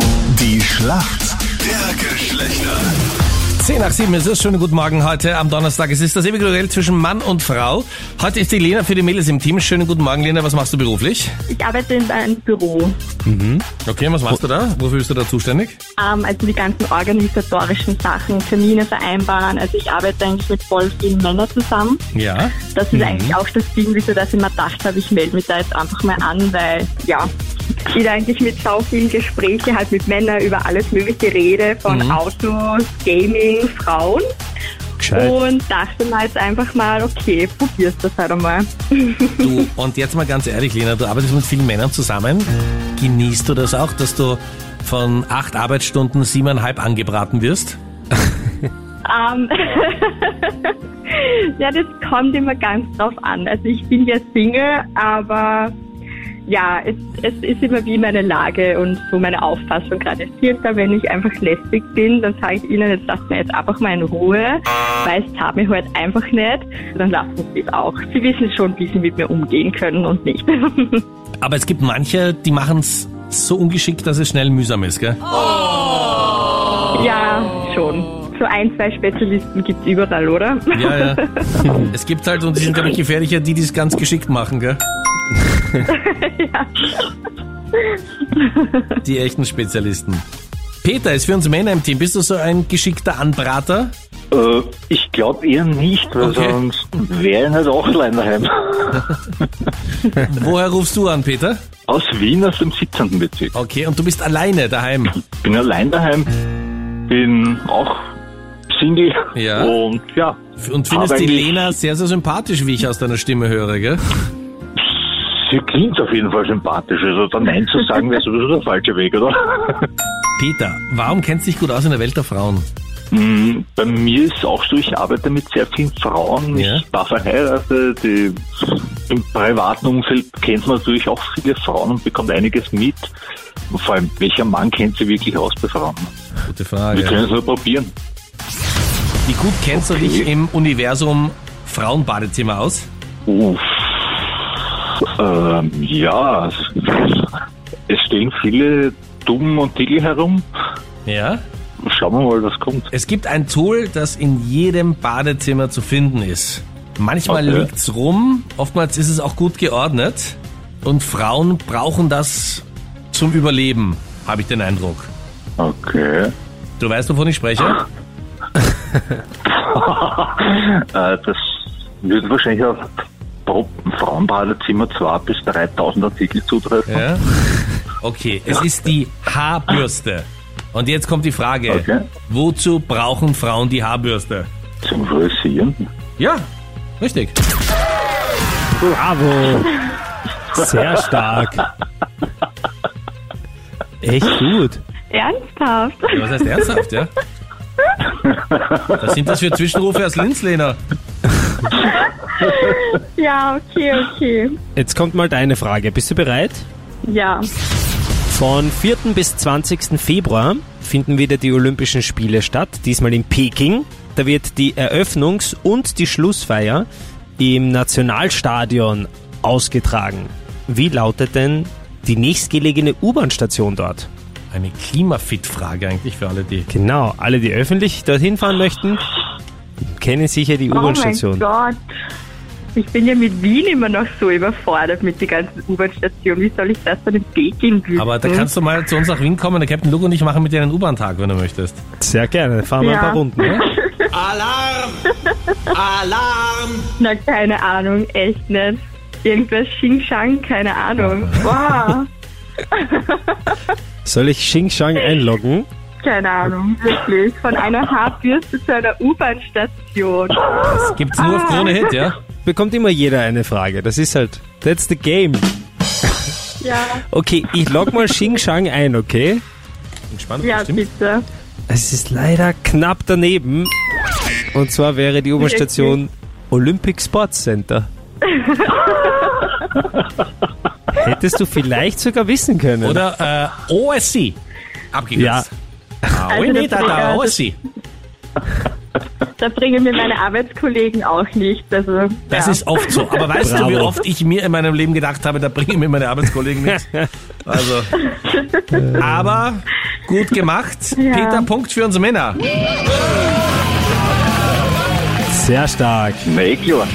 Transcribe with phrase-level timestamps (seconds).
[0.00, 2.76] Die Schlacht der Geschlechter.
[3.64, 4.42] 10 nach 7 ist es.
[4.42, 5.90] Schönen guten Morgen heute am Donnerstag.
[5.90, 7.84] Es ist das ewige Duell zwischen Mann und Frau.
[8.20, 9.60] Heute ist die Lena für die Mädels im Team.
[9.60, 10.42] Schönen guten Morgen, Lena.
[10.42, 11.30] Was machst du beruflich?
[11.48, 12.90] Ich arbeite in einem Büro.
[13.86, 14.68] Okay, was machst du da?
[14.78, 15.78] Wofür bist du da zuständig?
[16.00, 19.58] Ähm, also die ganzen organisatorischen Sachen, Termine vereinbaren.
[19.58, 21.98] Also ich arbeite eigentlich mit voll vielen Männern zusammen.
[22.14, 22.50] Ja.
[22.74, 25.46] Das ist eigentlich auch das Ding, wieso dass ich mir gedacht habe, ich melde mich
[25.46, 27.28] da jetzt einfach mal an, weil ja,
[27.94, 32.84] ich eigentlich mit so vielen Gespräche halt mit Männern über alles mögliche rede, von Autos,
[33.04, 34.22] Gaming, Frauen.
[34.98, 35.30] Gescheit.
[35.30, 38.64] Und dachte mir jetzt einfach mal, okay, probier's das halt einmal.
[39.38, 42.38] Du, und jetzt mal ganz ehrlich, Lena, du arbeitest mit vielen Männern zusammen.
[43.00, 44.38] Genießt du das auch, dass du
[44.84, 47.78] von acht Arbeitsstunden siebeneinhalb angebraten wirst?
[49.10, 49.48] Ähm,
[51.58, 53.48] ja, das kommt immer ganz drauf an.
[53.48, 55.72] Also ich bin ja Single, aber
[56.46, 60.92] ja, es, es ist immer wie meine Lage und so meine Auffassung gerade circa, wenn
[60.92, 64.02] ich einfach lästig bin, dann sage ich ihnen, jetzt lasst mir jetzt einfach mal in
[64.02, 64.60] Ruhe,
[65.04, 66.60] weil es tat mir halt einfach nicht.
[66.96, 67.94] Dann lassen sie es auch.
[68.12, 70.44] Sie wissen schon, wie sie mit mir umgehen können und nicht.
[71.40, 75.16] Aber es gibt manche, die machen es so ungeschickt, dass es schnell mühsam ist, gell?
[77.04, 77.44] ja,
[77.74, 78.04] schon.
[78.38, 80.58] So ein, zwei Spezialisten gibt's überall, oder?
[80.80, 81.16] Ja, ja.
[81.92, 84.58] Es gibt halt, und die sind, glaube ich, gefährlicher, die, die es ganz geschickt machen,
[84.58, 84.76] gell?
[89.06, 90.20] Die echten Spezialisten.
[90.82, 91.98] Peter ist für uns Männer im Team.
[91.98, 93.90] Bist du so ein geschickter Anbrater?
[94.32, 96.48] Äh, ich glaube eher nicht, weil Okay.
[96.50, 98.48] sonst wäre ich nicht auch allein daheim.
[100.40, 101.56] Woher rufst du an, Peter?
[101.86, 103.18] Aus Wien, aus dem 17.
[103.18, 103.54] Bezirk.
[103.54, 105.08] Okay, und du bist alleine daheim.
[105.42, 106.24] Bin allein daheim,
[107.08, 107.94] bin auch
[108.80, 109.64] Single Ja.
[109.64, 110.36] und ja.
[110.72, 113.98] Und findest die Lena sehr, sehr sympathisch, wie ich aus deiner Stimme höre, gell?
[115.52, 117.00] Sie klingt auf jeden Fall sympathisch.
[117.04, 119.32] Also da Nein zu sagen wäre sowieso der falsche Weg, oder?
[120.40, 122.62] Peter, warum kennst du dich gut aus in der Welt der Frauen?
[123.10, 126.56] Mm, Bei mir ist es auch so, ich arbeite mit sehr vielen Frauen.
[126.56, 126.76] Ja.
[126.76, 128.02] Ich war verheiratet.
[128.02, 128.34] Die,
[129.10, 132.94] Im privaten Umfeld kennt man natürlich auch viele Frauen und bekommt einiges mit.
[133.70, 135.94] Und vor allem, welcher Mann kennt sie wirklich aus bei Frauen?
[136.46, 137.02] Gute Wir Frage.
[137.02, 137.92] können es nur probieren.
[139.26, 141.30] Wie gut kennst du dich im Universum
[141.66, 142.88] Frauenbadezimmer aus?
[143.26, 143.60] Uff.
[145.18, 146.48] Ähm, ja,
[147.88, 148.92] es stehen viele
[149.24, 150.42] dumm und Tigel herum.
[151.06, 151.38] Ja.
[151.98, 152.84] Schauen wir mal, was kommt.
[152.92, 156.62] Es gibt ein Tool, das in jedem Badezimmer zu finden ist.
[156.98, 157.58] Manchmal Okay.
[157.60, 160.36] liegt's rum, oftmals ist es auch gut geordnet
[160.84, 162.62] und Frauen brauchen das
[163.12, 163.96] zum Überleben,
[164.26, 164.96] habe ich den Eindruck.
[165.56, 166.30] Okay.
[166.78, 167.62] Du weißt, wovon ich spreche?
[170.92, 171.36] Äh, das
[172.02, 172.76] wird wahrscheinlich auf
[174.26, 176.94] pro Frauenbadezimmer 2 bis 3000 Artikel zutreffen.
[176.98, 177.16] Ja.
[178.02, 180.24] Okay, es ist die Haarbürste.
[180.72, 182.00] Und jetzt kommt die Frage, Okay.
[182.30, 184.46] wozu brauchen Frauen die Haarbürste?
[184.88, 185.74] Zum Frisieren.
[186.18, 186.36] Ja,
[187.00, 187.28] richtig.
[188.80, 189.64] Bravo.
[190.54, 191.54] Sehr stark.
[194.00, 194.80] Echt gut.
[195.10, 195.96] Ernsthaft?
[196.14, 197.08] Ja, was heißt ernsthaft, ja?
[198.88, 200.74] Was sind das für Zwischenrufe aus Linz, Lena?
[203.16, 204.50] Ja, okay, okay.
[204.76, 205.92] Jetzt kommt mal deine Frage.
[205.92, 206.50] Bist du bereit?
[207.06, 207.40] Ja.
[208.30, 208.96] Von 4.
[209.14, 210.00] bis 20.
[210.00, 213.84] Februar finden wieder die Olympischen Spiele statt, diesmal in Peking.
[214.16, 216.86] Da wird die Eröffnungs- und die Schlussfeier
[217.38, 219.08] im Nationalstadion
[219.42, 220.26] ausgetragen.
[220.68, 221.64] Wie lautet denn
[222.06, 224.08] die nächstgelegene U-Bahn-Station dort?
[224.52, 226.64] Eine Klimafit-Frage eigentlich für alle, die...
[226.70, 228.98] Genau, alle, die öffentlich dorthin fahren möchten,
[230.00, 231.38] kennen sicher die Oh mein U-Bahn-Station.
[231.38, 231.76] Gott.
[232.74, 236.40] Ich bin ja mit Wien immer noch so überfordert mit den ganzen U-Bahn-Stationen.
[236.40, 238.00] Wie soll ich das dann in Peking wissen?
[238.00, 240.22] Aber da kannst du mal zu uns nach Wien kommen, der Captain Luke und ich
[240.22, 241.76] machen mit dir einen U-Bahn-Tag, wenn du möchtest.
[242.00, 242.98] Sehr gerne, fahren wir Ja.
[242.98, 243.42] ein paar Runden.
[243.42, 243.52] Ja?
[244.12, 244.90] Alarm!
[245.66, 246.70] Alarm!
[246.98, 248.78] Na, keine Ahnung, echt nicht.
[249.24, 251.28] Irgendwas Xing-Shang, keine Ahnung.
[251.42, 252.06] Boah,
[254.04, 255.64] Soll ich Xing Shang einloggen?
[256.02, 257.32] keine Ahnung, wirklich.
[257.40, 260.28] Von einer Haarbürste zu einer U-Bahn-Station.
[260.28, 262.14] Das gibt's nur auf Krone Hit, ja?
[262.44, 263.82] Bekommt immer jeder eine Frage.
[263.82, 265.32] Das ist halt, that's the game.
[266.64, 266.76] Ja,
[267.10, 269.34] Okay, ich log mal Xing Shang ein, okay?
[269.34, 270.78] Bin gespannt, ja, bestimmt.
[270.98, 271.22] bitte.
[271.68, 273.64] Es ist leider knapp daneben.
[274.54, 276.08] Und zwar wäre die U-Bahn-Station
[276.50, 277.88] Olympic Sports Center.
[280.94, 282.84] Hättest du vielleicht sogar wissen können.
[282.84, 284.34] Oder äh, OSC.
[284.92, 285.50] Abgekürzt.
[286.02, 287.54] Ah, Also da, da, OSC.
[289.42, 291.64] Da bringen mir meine Arbeitskollegen auch nicht.
[291.74, 292.52] Also, Das ja.
[292.52, 293.10] ist oft so.
[293.10, 293.86] Aber weißt du, wie Bravo.
[293.88, 296.86] oft ich mir in meinem Leben gedacht habe, da bringen mir meine Arbeitskollegen nichts?
[297.44, 297.82] Also.
[299.02, 299.54] Aber
[300.06, 300.78] gut gemacht.
[300.96, 301.14] Ja.
[301.14, 302.36] Peter, Punkt für uns Männer.
[305.28, 306.14] Sehr stark.
[306.26, 306.86] Na, eh klar.